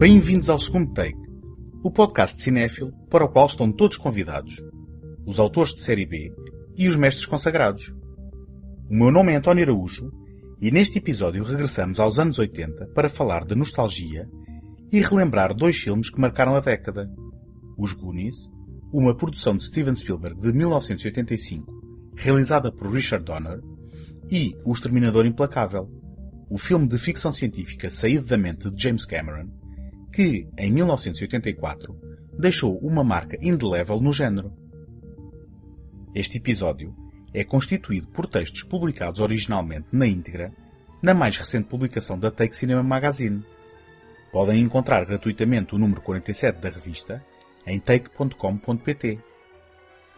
[0.00, 1.20] Bem-vindos ao segundo take,
[1.84, 4.56] o podcast cinéfilo para o qual estão todos convidados,
[5.26, 6.32] os autores de série B
[6.74, 7.94] e os mestres consagrados.
[8.88, 10.10] O meu nome é António Araújo
[10.58, 14.26] e neste episódio regressamos aos anos 80 para falar de nostalgia
[14.90, 17.06] e relembrar dois filmes que marcaram a década.
[17.76, 18.48] Os Goonies,
[18.90, 23.60] uma produção de Steven Spielberg de 1985, realizada por Richard Donner,
[24.30, 25.90] e O Exterminador Implacável,
[26.48, 29.59] o filme de ficção científica saído da mente de James Cameron,
[30.12, 31.96] que, em 1984,
[32.38, 34.52] deixou uma marca indelével no género.
[36.14, 36.94] Este episódio
[37.32, 40.52] é constituído por textos publicados originalmente na íntegra
[41.02, 43.44] na mais recente publicação da Take Cinema Magazine.
[44.32, 47.24] Podem encontrar gratuitamente o número 47 da revista
[47.66, 49.18] em take.com.pt.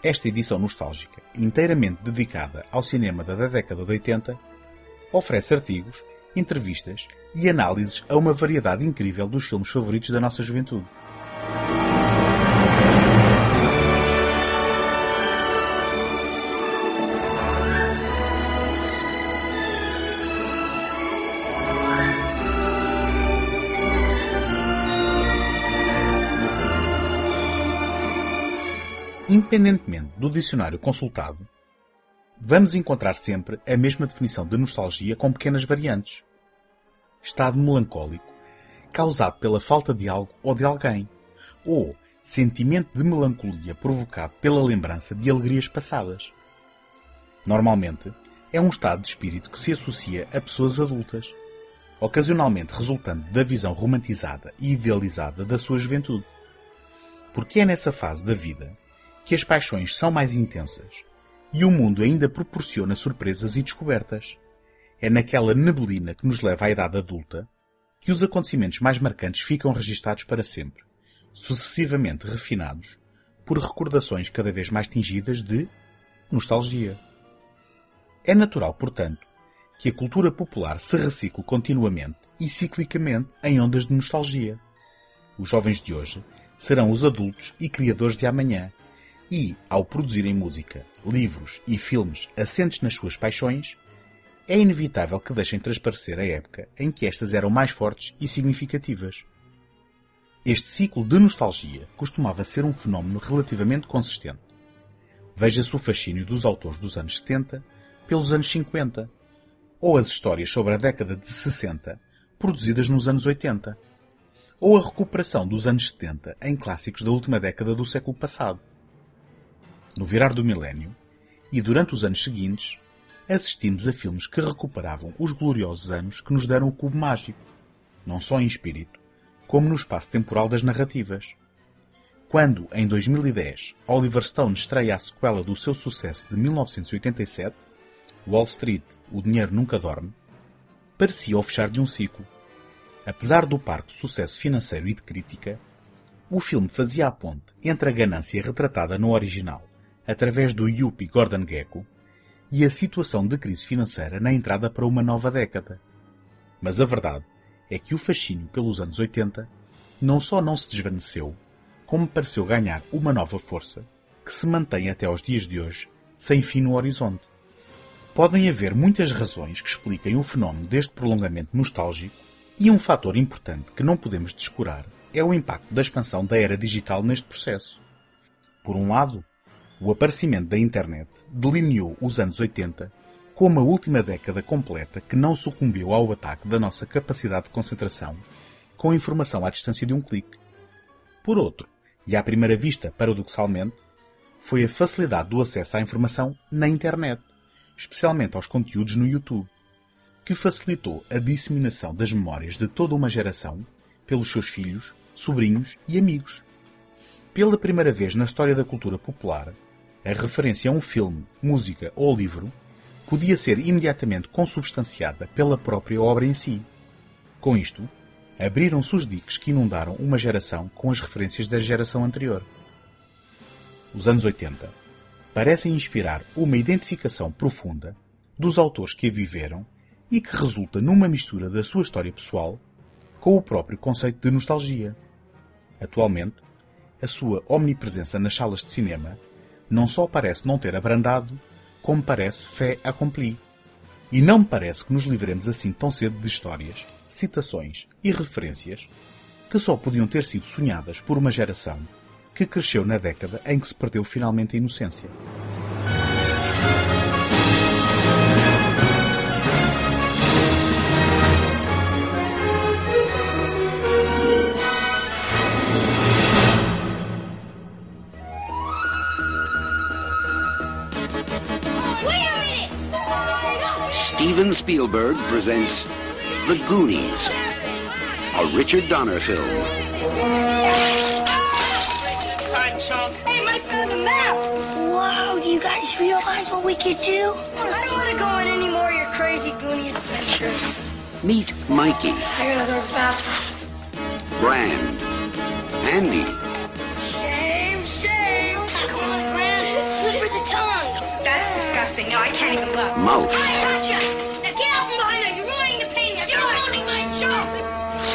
[0.03, 4.37] Esta edição nostálgica, inteiramente dedicada ao cinema da década de 80,
[5.13, 6.03] oferece artigos
[6.35, 10.87] entrevistas e análises a uma variedade incrível dos filmes favoritos da nossa juventude.
[29.29, 31.49] Independentemente do dicionário consultado,
[32.45, 36.25] vamos encontrar sempre a mesma definição de nostalgia com pequenas variantes.
[37.23, 38.27] Estado melancólico,
[38.93, 41.09] causado pela falta de algo ou de alguém,
[41.65, 46.33] ou sentimento de melancolia provocado pela lembrança de alegrias passadas.
[47.47, 48.13] Normalmente,
[48.53, 51.33] é um estado de espírito que se associa a pessoas adultas,
[52.01, 56.27] ocasionalmente resultante da visão romantizada e idealizada da sua juventude.
[57.33, 58.77] Porque é nessa fase da vida
[59.25, 61.05] que as paixões são mais intensas
[61.53, 64.39] e o mundo ainda proporciona surpresas e descobertas.
[65.01, 67.49] É naquela neblina que nos leva à idade adulta
[68.01, 70.83] que os acontecimentos mais marcantes ficam registados para sempre,
[71.33, 72.99] sucessivamente refinados
[73.45, 75.69] por recordações cada vez mais tingidas de
[76.31, 76.97] nostalgia.
[78.25, 79.27] É natural, portanto,
[79.79, 84.59] que a cultura popular se recicle continuamente e ciclicamente em ondas de nostalgia.
[85.39, 86.25] Os jovens de hoje
[86.57, 88.73] serão os adultos e criadores de amanhã,
[89.33, 93.79] e, ao produzirem música, livros e filmes assentes nas suas paixões,
[94.47, 99.25] é inevitável que deixem transparecer a época em que estas eram mais fortes e significativas.
[100.45, 104.43] Este ciclo de nostalgia costumava ser um fenómeno relativamente consistente.
[105.35, 107.65] Veja-se o fascínio dos autores dos anos 70
[108.07, 109.11] pelos anos 50,
[109.81, 111.99] ou as histórias sobre a década de 60
[112.39, 113.79] produzidas nos anos 80,
[114.61, 118.61] ou a recuperação dos anos 70 em clássicos da última década do século passado
[119.97, 120.95] no virar do milénio,
[121.53, 122.79] e durante os anos seguintes,
[123.29, 127.39] assistimos a filmes que recuperavam os gloriosos anos que nos deram o cubo mágico,
[128.07, 128.99] não só em espírito,
[129.47, 131.35] como no espaço temporal das narrativas.
[132.29, 137.55] Quando, em 2010, Oliver Stone estreia a sequela do seu sucesso de 1987,
[138.27, 140.13] Wall Street, O Dinheiro Nunca Dorme,
[140.97, 142.27] parecia o fechar de um ciclo.
[143.05, 145.61] Apesar do parco sucesso financeiro e de crítica,
[146.31, 149.69] o filme fazia a ponte entre a ganância retratada no original
[150.07, 151.87] através do Yuppie Gordon Gekko,
[152.51, 155.81] e a situação de crise financeira na entrada para uma nova década.
[156.61, 157.25] Mas a verdade
[157.71, 159.49] é que o fascínio pelos anos 80
[160.01, 161.35] não só não se desvaneceu,
[161.87, 163.85] como pareceu ganhar uma nova força
[164.25, 165.89] que se mantém até aos dias de hoje,
[166.19, 167.27] sem fim no horizonte.
[168.15, 172.15] Podem haver muitas razões que expliquem o fenómeno deste prolongamento nostálgico
[172.59, 174.85] e um fator importante que não podemos descurar
[175.15, 177.81] é o impacto da expansão da era digital neste processo.
[178.63, 179.25] Por um lado,
[179.85, 182.93] o aparecimento da internet delineou os anos 80
[183.35, 188.17] como a última década completa que não sucumbiu ao ataque da nossa capacidade de concentração
[188.77, 190.39] com informação à distância de um clique.
[191.25, 191.69] Por outro,
[192.07, 193.75] e à primeira vista, paradoxalmente,
[194.39, 197.21] foi a facilidade do acesso à informação na internet,
[197.77, 199.49] especialmente aos conteúdos no YouTube,
[200.25, 203.67] que facilitou a disseminação das memórias de toda uma geração
[204.07, 206.45] pelos seus filhos, sobrinhos e amigos.
[207.35, 209.53] Pela primeira vez na história da cultura popular,
[210.05, 212.53] a referência a um filme, música ou livro
[213.07, 216.63] podia ser imediatamente consubstanciada pela própria obra em si.
[217.41, 217.89] Com isto,
[218.39, 222.43] abriram-se os diques que inundaram uma geração com as referências da geração anterior.
[223.95, 224.71] Os anos 80
[225.35, 227.97] parecem inspirar uma identificação profunda
[228.39, 229.65] dos autores que a viveram
[230.11, 232.59] e que resulta numa mistura da sua história pessoal
[233.21, 234.97] com o próprio conceito de nostalgia.
[235.81, 236.37] Atualmente,
[237.01, 239.19] a sua omnipresença nas salas de cinema
[239.71, 241.39] não só parece não ter abrandado,
[241.81, 243.39] como parece fé accompli.
[244.11, 248.89] E não parece que nos livremos assim tão cedo de histórias, citações e referências
[249.51, 251.79] que só podiam ter sido sonhadas por uma geração
[252.35, 255.09] que cresceu na década em que se perdeu finalmente a inocência.
[274.83, 275.71] Spielberg presents
[276.51, 277.23] The Goonies,
[278.35, 279.47] a Richard Donner film.
[282.51, 283.15] Time, chunk.
[283.23, 284.35] Hey, Mike found the map.
[284.35, 287.31] Whoa, do you guys realize what we could do?
[287.31, 290.59] I don't want to go on any more of your crazy Goonie adventures.
[291.23, 294.43] Meet Mikey, I gotta go to the bathroom.
[294.43, 294.99] Brand,
[295.87, 296.27] Andy,
[297.23, 298.59] Shame, shame.
[298.91, 299.63] Come on, Brad.
[300.03, 301.23] Slipper the tongue.
[301.23, 302.11] That's disgusting.
[302.11, 302.99] No, I can't even look.
[302.99, 303.31] Mouth,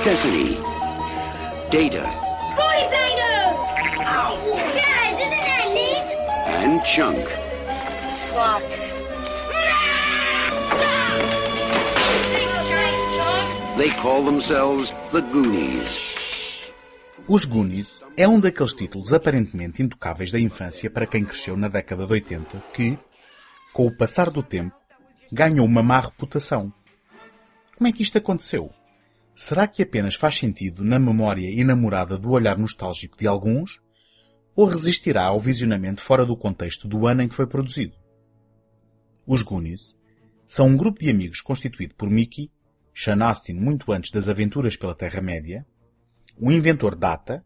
[0.07, 0.55] Stephanie,
[1.69, 2.03] Data,
[2.55, 3.39] banger.
[3.99, 4.39] Ow.
[4.55, 6.05] Guys, isn't that neat?
[6.47, 7.27] and Chunk.
[8.33, 8.75] Locked.
[13.77, 15.91] They call themselves The Goonies.
[17.27, 22.05] Os Goonies é um daqueles títulos aparentemente intocáveis da infância para quem cresceu na década
[22.05, 22.97] de 80 que,
[23.73, 24.73] com o passar do tempo,
[25.29, 26.71] ganhou uma má reputação.
[27.75, 28.71] Como é que isto aconteceu?
[29.39, 33.79] Será que apenas faz sentido na memória enamorada do olhar nostálgico de alguns?
[34.55, 37.95] Ou resistirá ao visionamento fora do contexto do ano em que foi produzido?
[39.27, 39.95] Os Goonies
[40.47, 42.51] são um grupo de amigos constituído por Mickey,
[42.95, 45.63] Sean Astin muito antes das aventuras pela Terra-média,
[46.35, 47.45] o inventor Data,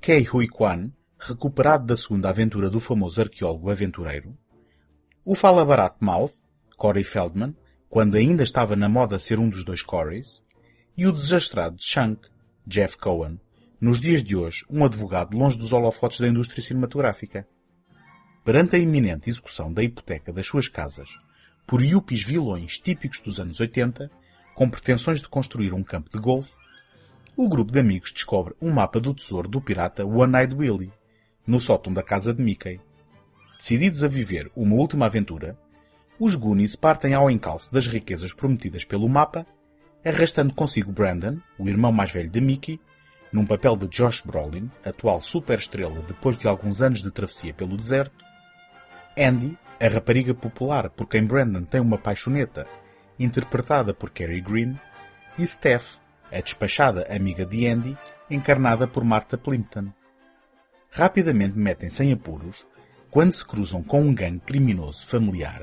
[0.00, 4.38] Kei Hui Kwan, recuperado da segunda aventura do famoso arqueólogo aventureiro,
[5.24, 6.46] o fala barato Mouth,
[6.76, 7.56] Corey Feldman,
[7.88, 10.44] quando ainda estava na moda ser um dos dois Coreys,
[10.96, 12.28] e o desastrado Chunk,
[12.64, 13.40] Jeff Cohen,
[13.80, 17.48] nos dias de hoje um advogado longe dos holofotes da indústria cinematográfica.
[18.44, 21.10] Perante a iminente execução da hipoteca das suas casas
[21.66, 24.08] por yuppies vilões típicos dos anos 80,
[24.54, 26.54] com pretensões de construir um campo de golfe,
[27.36, 30.92] o grupo de amigos descobre um mapa do tesouro do pirata One-Eyed Willy,
[31.44, 32.80] no sótão da casa de Mickey.
[33.58, 35.58] Decididos a viver uma última aventura,
[36.20, 39.44] os Goonies partem ao encalço das riquezas prometidas pelo mapa,
[40.04, 42.80] arrastando consigo Brandon, o irmão mais velho de Mickey,
[43.32, 48.24] num papel de Josh Brolin, atual superestrela depois de alguns anos de travessia pelo deserto,
[49.18, 52.66] Andy, a rapariga popular por quem Brandon tem uma paixoneta,
[53.18, 54.78] interpretada por Cary Green,
[55.38, 55.96] e Steph,
[56.30, 57.96] a despachada amiga de Andy,
[58.30, 59.92] encarnada por Martha Plimpton.
[60.90, 62.64] Rapidamente metem-se em apuros
[63.10, 65.62] quando se cruzam com um gangue criminoso familiar,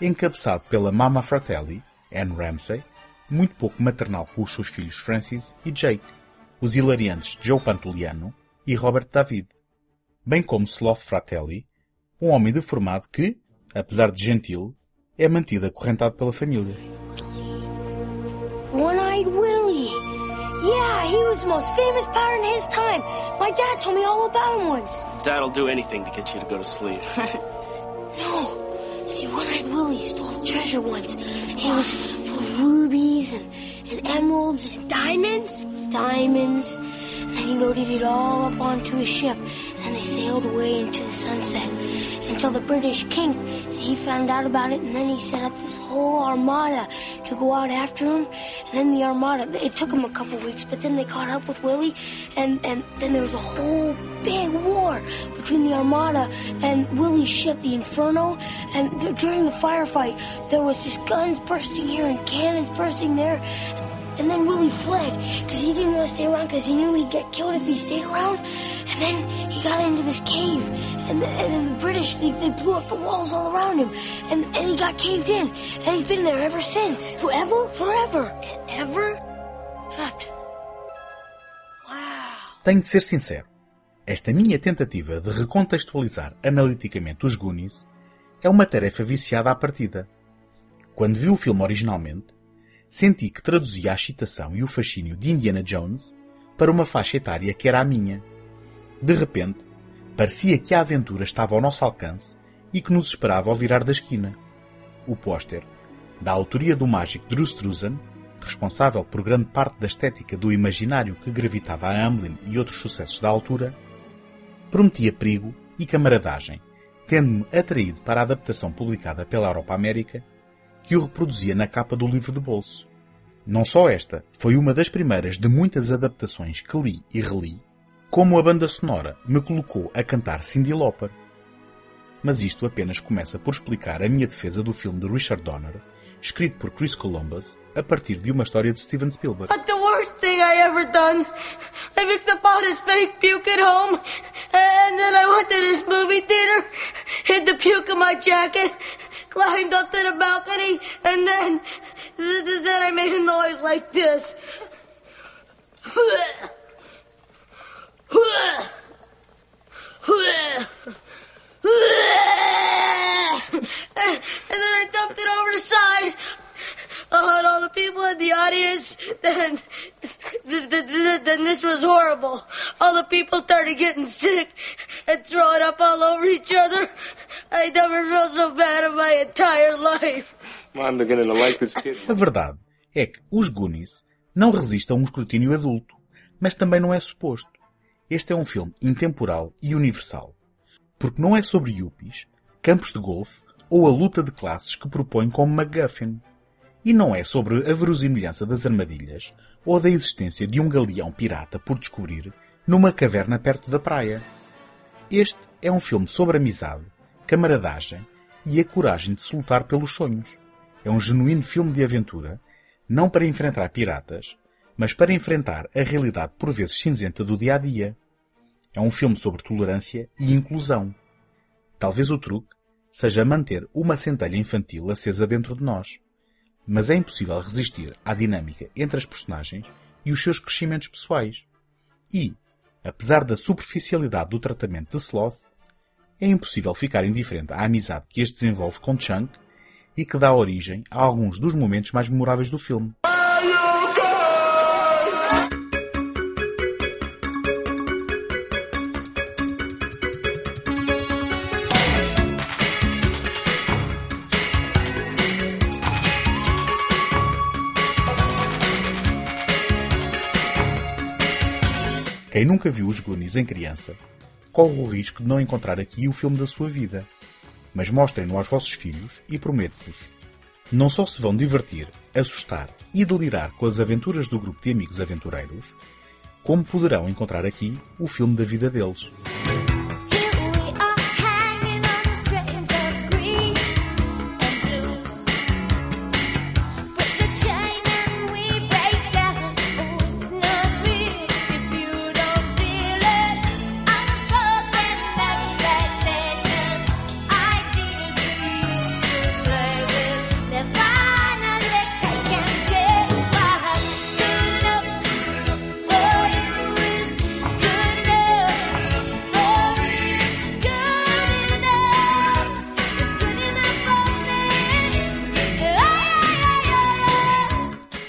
[0.00, 1.82] encabeçado pela Mama Fratelli,
[2.12, 2.82] Anne Ramsey,
[3.32, 6.04] muito pouco maternal com os seus filhos Francis e Jake,
[6.60, 8.32] os hilariantes Joe Pantoliano
[8.66, 9.48] e Robert David,
[10.24, 11.66] bem como Sloth Fratelli,
[12.20, 13.38] um homem deformado que,
[13.74, 14.76] apesar de gentil,
[15.16, 16.76] é mantido acorrentado pela família.
[18.72, 19.90] One-eyed Willie.
[20.64, 23.02] Yeah, he was the most famous pirate in his time.
[23.40, 25.04] My dad told me all about him once.
[25.24, 27.00] Dad'll do anything to get you to go to sleep.
[28.18, 29.06] No.
[29.08, 31.16] See, One-Eyed Willie stole treasure once.
[31.18, 32.21] It was
[32.62, 33.52] rubies and,
[33.90, 35.64] and emeralds and diamonds.
[35.90, 36.74] Diamonds.
[36.74, 39.36] And then he loaded it all up onto his ship.
[39.78, 41.68] And they sailed away into the sunset.
[42.32, 43.34] Until the British king,
[43.70, 44.80] see, he found out about it.
[44.80, 46.88] And then he set up this whole armada
[47.26, 48.26] to go out after him.
[48.68, 51.46] And then the armada, it took him a couple weeks, but then they caught up
[51.46, 51.94] with Willie.
[52.34, 55.02] And, and then there was a whole big war
[55.36, 58.36] between the armada and Willie's ship, the Inferno.
[58.72, 60.18] And th- during the firefight,
[60.50, 63.36] there was just guns bursting here and cannons bursting there.
[63.36, 63.91] And
[64.30, 67.32] then Willie fled because he didn't want to stay around because he knew he'd get
[67.32, 68.38] killed if he stayed around.
[68.92, 70.62] And then he got into this cave,
[71.08, 73.90] and, the, and then the British they, they blew up the walls all around him,
[74.30, 78.70] and, and he got caved in, and he's been there ever since, forever, forever, and
[78.70, 79.20] ever
[79.90, 80.28] trapped.
[81.88, 82.36] Wow.
[82.64, 83.46] Tenho de ser sincero.
[84.04, 87.86] Esta minha tentativa de recontextualizar analiticamente os Goonies
[88.42, 90.08] é uma tarefa viciada à partida.
[90.94, 92.31] Quando vi o filme originalmente,
[92.92, 96.14] senti que traduzia a excitação e o fascínio de Indiana Jones
[96.58, 98.22] para uma faixa etária que era a minha.
[99.00, 99.60] De repente,
[100.14, 102.36] parecia que a aventura estava ao nosso alcance
[102.70, 104.36] e que nos esperava ao virar da esquina.
[105.06, 105.62] O póster,
[106.20, 107.98] da autoria do mágico Drew Struzan,
[108.42, 113.20] responsável por grande parte da estética do imaginário que gravitava a Amblin e outros sucessos
[113.20, 113.74] da altura,
[114.70, 116.60] prometia perigo e camaradagem,
[117.08, 120.22] tendo-me atraído para a adaptação publicada pela Europa América,
[120.82, 122.88] que o reproduzia na capa do livro de bolso.
[123.46, 127.60] Não só esta foi uma das primeiras de muitas adaptações que li e reli,
[128.10, 131.10] como a banda sonora me colocou a cantar Cyndi Lauper.
[132.22, 135.82] Mas isto apenas começa por explicar a minha defesa do filme de Richard Donner,
[136.20, 139.52] escrito por Chris Columbus, a partir de uma história de Steven Spielberg.
[139.52, 141.26] But the worst thing I ever done,
[141.96, 145.84] I mixed up all this fake puke at home, and then I went to this
[145.88, 146.64] movie theater,
[147.24, 148.72] hid the puke in my jacket,
[149.32, 151.60] climbed up to the balcony, and then,
[152.18, 154.34] th- th- then I made a noise like this.
[163.54, 163.66] And
[164.48, 166.14] then I dumped it over the side.
[167.14, 169.58] Oh, and all the people in the audience, then,
[170.48, 172.46] th- th- th- then this was horrible.
[172.80, 174.48] All the people started getting sick
[175.06, 176.88] and throwing up all over each other.
[177.50, 180.34] I never felt so bad in my entire life.
[180.74, 180.81] I'm beginning to
[182.08, 182.58] A verdade
[182.94, 184.02] é que os Goonies
[184.34, 185.94] não resistem a um escrutínio adulto,
[186.40, 187.50] mas também não é suposto.
[188.10, 190.34] Este é um filme intemporal e universal.
[190.98, 192.26] Porque não é sobre yuppies,
[192.60, 196.20] campos de golfe ou a luta de classes que propõe como MacGuffin.
[196.84, 199.32] E não é sobre a verosimilhança das armadilhas
[199.64, 202.32] ou da existência de um galeão pirata por descobrir
[202.66, 204.20] numa caverna perto da praia.
[205.10, 206.84] Este é um filme sobre amizade,
[207.26, 208.06] camaradagem
[208.44, 210.41] e a coragem de se lutar pelos sonhos.
[210.84, 212.40] É um genuíno filme de aventura,
[212.88, 214.36] não para enfrentar piratas,
[214.76, 217.96] mas para enfrentar a realidade por vezes cinzenta do dia a dia.
[218.74, 220.94] É um filme sobre tolerância e inclusão.
[221.78, 222.54] Talvez o truque
[222.90, 225.98] seja manter uma centelha infantil acesa dentro de nós.
[226.66, 229.70] Mas é impossível resistir à dinâmica entre as personagens
[230.04, 231.44] e os seus crescimentos pessoais.
[232.12, 232.34] E,
[232.82, 235.50] apesar da superficialidade do tratamento de Sloth,
[236.20, 239.32] é impossível ficar indiferente à amizade que este desenvolve com Chunk
[239.96, 242.92] e que dá origem a alguns dos momentos mais memoráveis do filme.
[262.32, 263.94] Quem nunca viu os Goonies em criança,
[264.50, 267.06] corre o risco de não encontrar aqui o filme da sua vida.
[267.74, 269.96] Mas mostrem-no aos vossos filhos e prometo-vos.
[270.70, 275.00] Não só se vão divertir, assustar e delirar com as aventuras do grupo de amigos
[275.00, 275.64] aventureiros,
[276.42, 279.12] como poderão encontrar aqui o filme da vida deles.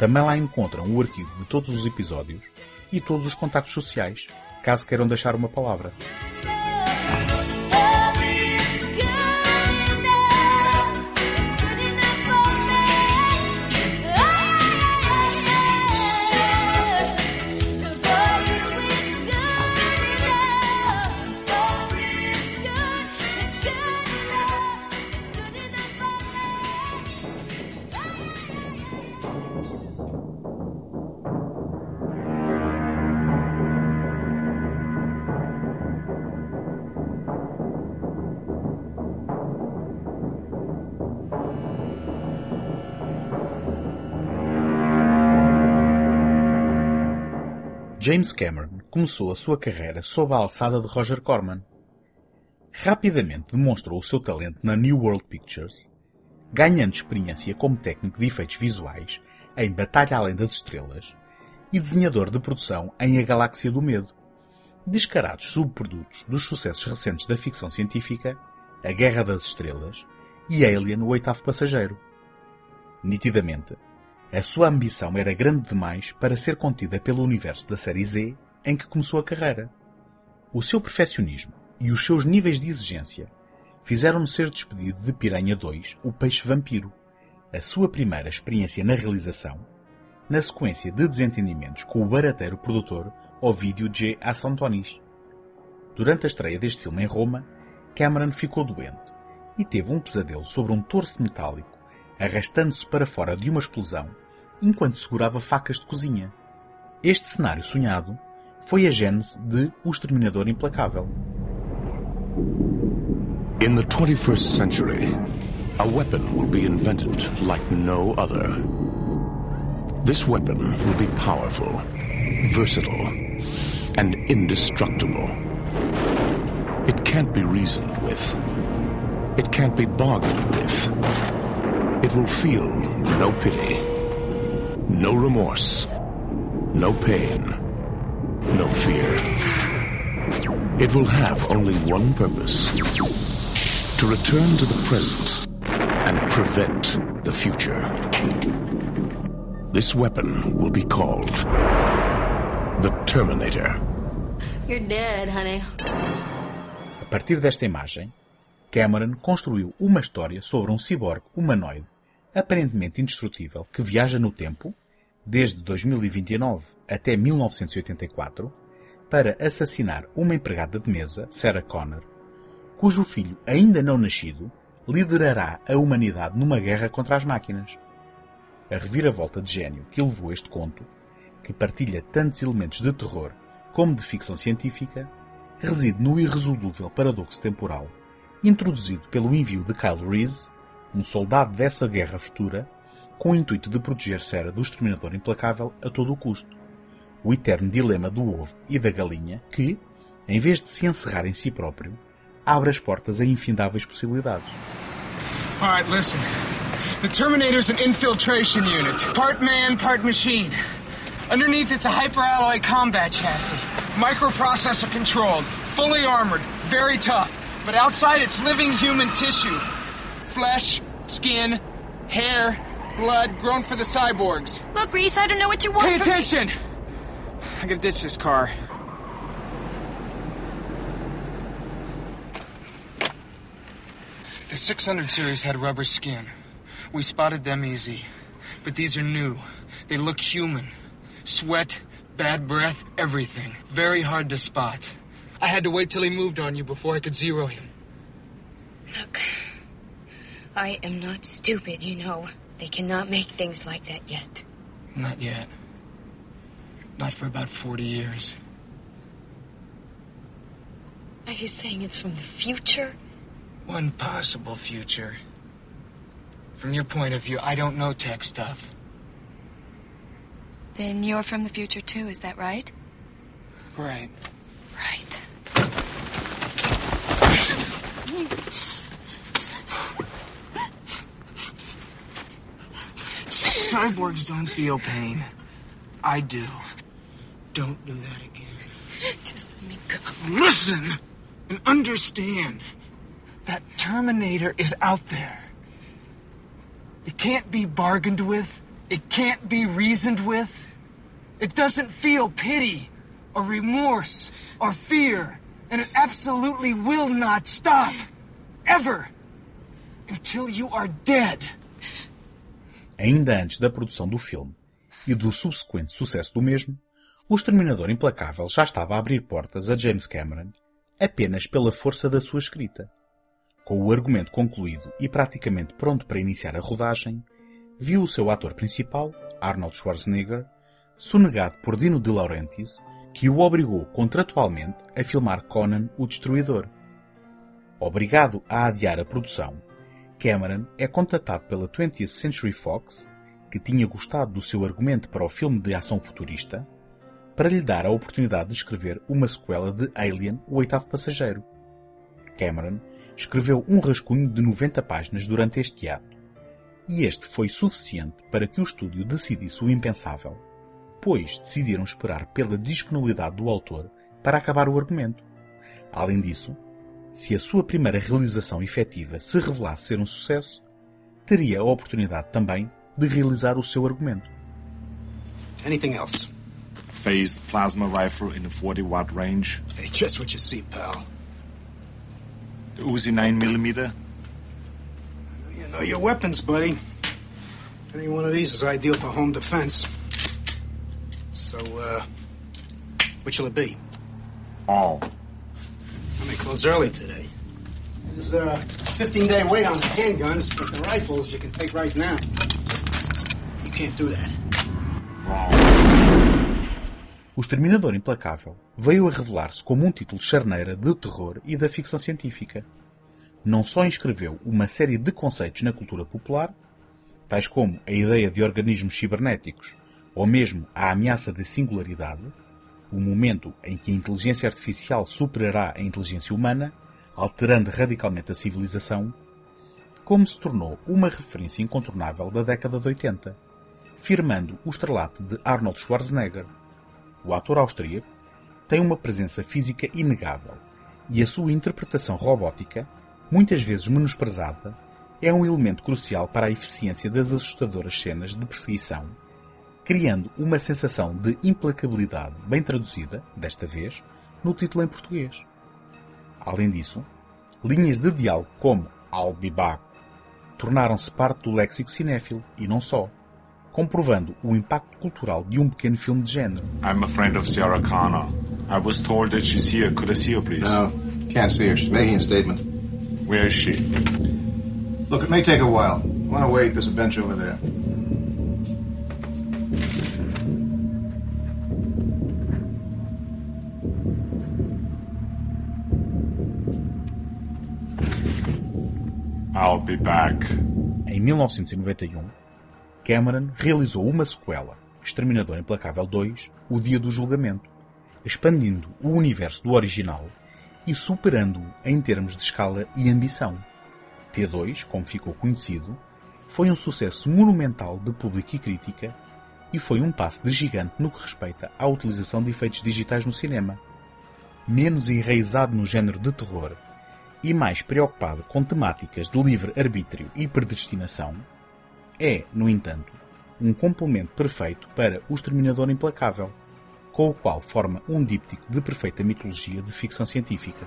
[0.00, 2.40] Também lá encontram o arquivo de todos os episódios
[2.90, 4.28] e todos os contactos sociais,
[4.62, 5.92] caso queiram deixar uma palavra.
[48.02, 51.62] James Cameron começou a sua carreira sob a alçada de Roger Corman.
[52.72, 55.86] Rapidamente demonstrou o seu talento na New World Pictures,
[56.50, 59.20] ganhando experiência como técnico de efeitos visuais
[59.54, 61.14] em Batalha Além das Estrelas
[61.70, 64.14] e desenhador de produção em A Galáxia do Medo,
[64.86, 68.34] descarados subprodutos dos sucessos recentes da ficção científica
[68.82, 70.06] A Guerra das Estrelas
[70.48, 72.00] e Alien, o Oitavo Passageiro.
[73.04, 73.76] Nitidamente,
[74.32, 78.76] A sua ambição era grande demais para ser contida pelo universo da série Z em
[78.76, 79.68] que começou a carreira.
[80.52, 83.26] O seu perfeccionismo e os seus níveis de exigência
[83.82, 86.92] fizeram-no ser despedido de Piranha 2, o Peixe Vampiro,
[87.52, 89.66] a sua primeira experiência na realização,
[90.28, 94.16] na sequência de desentendimentos com o barateiro produtor Ovidio G.
[94.20, 95.00] Assantonis.
[95.96, 97.44] Durante a estreia deste filme em Roma,
[97.96, 99.12] Cameron ficou doente
[99.58, 101.79] e teve um pesadelo sobre um torso metálico,
[102.20, 104.06] arrastando-se para fora de uma explosão
[104.62, 106.30] enquanto segurava facas de cozinha.
[107.02, 108.18] Este cenário sonhado
[108.66, 111.08] foi a gênese de O Exterminador Implacável.
[113.62, 115.08] In the 21st century,
[115.78, 118.54] a weapon will be invented like no other.
[120.04, 121.80] This weapon will be powerful,
[122.54, 123.08] versatile,
[123.96, 125.28] and indestructible.
[126.86, 128.34] It can't be reasoned with.
[129.38, 130.69] It can't be bargained with.
[132.10, 132.66] It will feel
[133.22, 133.78] no pity,
[134.88, 135.86] no remorse,
[136.74, 137.40] no pain,
[138.58, 139.14] no fear.
[140.80, 147.80] It will have only one purpose to return to the present and prevent the future.
[149.72, 151.30] This weapon will be called
[152.82, 153.80] the Terminator.
[154.66, 155.62] You're dead, honey.
[155.78, 158.12] A partir desta imagem,
[158.68, 161.86] Cameron construiu uma história sobre um ciborgue humanoide
[162.34, 164.74] aparentemente indestrutível que viaja no tempo,
[165.24, 168.52] desde 2029 até 1984,
[169.08, 172.02] para assassinar uma empregada de mesa, Sarah Connor,
[172.76, 174.50] cujo filho ainda não nascido
[174.88, 177.78] liderará a humanidade numa guerra contra as máquinas.
[178.70, 180.84] A reviravolta de gênio que levou este conto,
[181.42, 183.32] que partilha tantos elementos de terror
[183.72, 185.10] como de ficção científica,
[185.58, 187.88] reside no irresolúvel paradoxo temporal
[188.42, 190.48] introduzido pelo envio de Kyle Reese,
[190.94, 192.68] um soldado dessa guerra futura,
[193.18, 196.56] com o intuito de proteger Sarah do exterminador implacável a todo o custo.
[197.22, 199.78] O eterno dilema do ovo e da galinha que,
[200.26, 201.98] em vez de se encerrar em si próprio,
[202.46, 204.48] abre as portas a infindáveis possibilidades.
[205.60, 206.20] All right, listen.
[207.02, 208.96] The Terminator's an infiltration unit.
[209.14, 210.50] Part man, part machine.
[211.30, 213.56] Underneath, it's a hyperalloy combat chassis.
[213.96, 215.44] Microprocessor controlled.
[215.70, 216.42] Fully armored.
[216.64, 217.30] Very tough.
[217.66, 219.58] But outside, it's living human tissue.
[220.30, 221.60] Flesh, skin,
[222.08, 222.58] hair,
[222.96, 224.62] blood, grown for the cyborgs.
[224.74, 226.12] Look, Reese, I don't know what you want Pay from me.
[226.12, 226.50] attention!
[227.62, 228.48] I gotta ditch this car.
[234.50, 236.26] The 600 series had rubber skin.
[236.92, 238.04] We spotted them easy.
[238.64, 239.38] But these are new.
[239.88, 240.68] They look human.
[241.24, 241.80] Sweat,
[242.16, 243.54] bad breath, everything.
[243.68, 244.92] Very hard to spot.
[245.40, 247.62] I had to wait till he moved on you before I could zero him.
[248.98, 249.18] Look,
[250.54, 252.28] I am not stupid, you know.
[252.58, 254.42] They cannot make things like that yet.
[254.94, 255.48] Not yet.
[256.98, 258.34] Not for about 40 years.
[261.26, 262.94] Are you saying it's from the future?
[263.66, 265.16] One possible future.
[266.56, 268.72] From your point of view, I don't know tech stuff.
[270.74, 272.70] Then you're from the future too, is that right?
[273.76, 274.10] Right.
[274.76, 275.22] Right.
[283.70, 285.22] Cyborgs don't feel pain.
[286.02, 286.46] I do.
[287.54, 288.46] Don't do that again.
[289.24, 289.98] Just let me go.
[290.28, 290.98] Listen
[291.48, 292.62] and understand
[293.46, 295.38] that Terminator is out there.
[297.06, 298.60] It can't be bargained with.
[298.88, 300.72] It can't be reasoned with.
[301.38, 302.90] It doesn't feel pity
[303.34, 305.38] or remorse or fear.
[305.70, 307.94] And it absolutely will not stop.
[308.66, 309.08] Ever.
[310.08, 311.44] Until you are dead.
[313.00, 314.54] Ainda antes da produção do filme
[315.06, 316.78] e do subsequente sucesso do mesmo,
[317.26, 320.50] o Exterminador Implacável já estava a abrir portas a James Cameron
[321.00, 322.90] apenas pela força da sua escrita.
[323.64, 327.24] Com o argumento concluído e praticamente pronto para iniciar a rodagem,
[327.80, 330.44] viu o seu ator principal, Arnold Schwarzenegger,
[330.98, 332.82] sonegado por Dino De Laurentiis,
[333.14, 336.68] que o obrigou contratualmente a filmar Conan o Destruidor.
[337.80, 339.56] Obrigado a adiar a produção,
[340.20, 343.08] Cameron é contatado pela 20th Century Fox,
[343.50, 346.68] que tinha gostado do seu argumento para o filme de ação futurista,
[347.34, 351.42] para lhe dar a oportunidade de escrever uma sequela de Alien, o oitavo passageiro.
[352.38, 352.78] Cameron
[353.16, 356.18] escreveu um rascunho de 90 páginas durante este ato,
[356.86, 360.36] e este foi suficiente para que o estúdio decidisse o impensável,
[361.00, 363.90] pois decidiram esperar pela disponibilidade do autor
[364.22, 365.24] para acabar o argumento.
[365.90, 366.54] Além disso,
[367.12, 370.62] se a sua primeira realização efetiva se revelasse ser um sucesso,
[371.26, 374.28] teria a oportunidade também de realizar o seu argumento.
[375.64, 376.28] Anything else?
[376.92, 379.62] Phased plasma rifle in the 40 watt range.
[379.76, 381.04] Hey, just what you see, pal.
[382.76, 383.92] The Uzi 9mm.
[385.56, 386.78] You know your weapons, buddy.
[387.94, 389.86] Any one of these is ideal for home defense.
[391.32, 392.02] So, uh,
[393.22, 393.76] what shall it be?
[394.68, 395.00] All.
[395.00, 395.19] May
[396.40, 397.26] close early today.
[398.14, 401.94] There's a 15 day wait on the handguns, but the rifles you can take right
[401.96, 402.16] now.
[403.64, 404.30] You can't do that.
[407.36, 411.68] O Exterminador Implacável veio a revelar-se como um título de charneira do terror e da
[411.68, 412.64] ficção científica.
[413.44, 416.52] Não só inscreveu uma série de conceitos na cultura popular,
[417.28, 419.74] tais como a ideia de organismos cibernéticos
[420.14, 422.22] ou mesmo a ameaça da singularidade,
[422.92, 426.72] o momento em que a inteligência artificial superará a inteligência humana,
[427.14, 429.12] alterando radicalmente a civilização,
[430.04, 433.36] como se tornou uma referência incontornável da década de 80,
[433.96, 436.46] firmando o estrelato de Arnold Schwarzenegger.
[437.24, 438.06] O ator austríaco
[438.66, 440.54] tem uma presença física inegável
[441.08, 442.88] e a sua interpretação robótica,
[443.30, 444.76] muitas vezes menosprezada,
[445.22, 449.06] é um elemento crucial para a eficiência das assustadoras cenas de perseguição,
[449.90, 454.04] criando uma sensação de implacabilidade bem traduzida, desta vez,
[454.44, 455.42] no título em português.
[456.38, 457.04] Além disso,
[457.64, 459.82] linhas de diálogo como I'll be back
[460.56, 463.10] tornaram-se parte do léxico cinéfilo e não só,
[463.72, 466.64] comprovando o impacto cultural de um pequeno filme de género.
[466.84, 468.28] I'm a friend of Sarah Connor.
[468.68, 469.90] I was told that she's here.
[469.90, 470.72] Could I see her, please?
[470.72, 470.92] No,
[471.32, 471.76] can't see her.
[471.76, 472.60] She's making a statement.
[473.26, 473.72] Where is she?
[475.10, 476.00] Look, it may take a while.
[476.30, 476.74] Want to wait?
[476.74, 477.58] There's a bench over there.
[489.62, 490.46] I'll be back.
[491.06, 492.24] Em 1991,
[493.04, 497.68] Cameron realizou uma sequela, Exterminador Implacável 2, O Dia do Julgamento,
[498.24, 500.24] expandindo o universo do original
[500.86, 503.62] e superando-o em termos de escala e ambição.
[504.32, 505.94] T2, como ficou conhecido,
[506.48, 509.14] foi um sucesso monumental de público e crítica
[509.74, 513.32] e foi um passo de gigante no que respeita à utilização de efeitos digitais no
[513.32, 513.78] cinema.
[514.66, 516.78] Menos enraizado no género de terror
[517.42, 521.34] e mais preocupado com temáticas de livre-arbítrio e predestinação,
[522.18, 523.12] é, no entanto,
[523.60, 526.50] um complemento perfeito para O Exterminador Implacável,
[527.12, 530.86] com o qual forma um díptico de perfeita mitologia de ficção científica.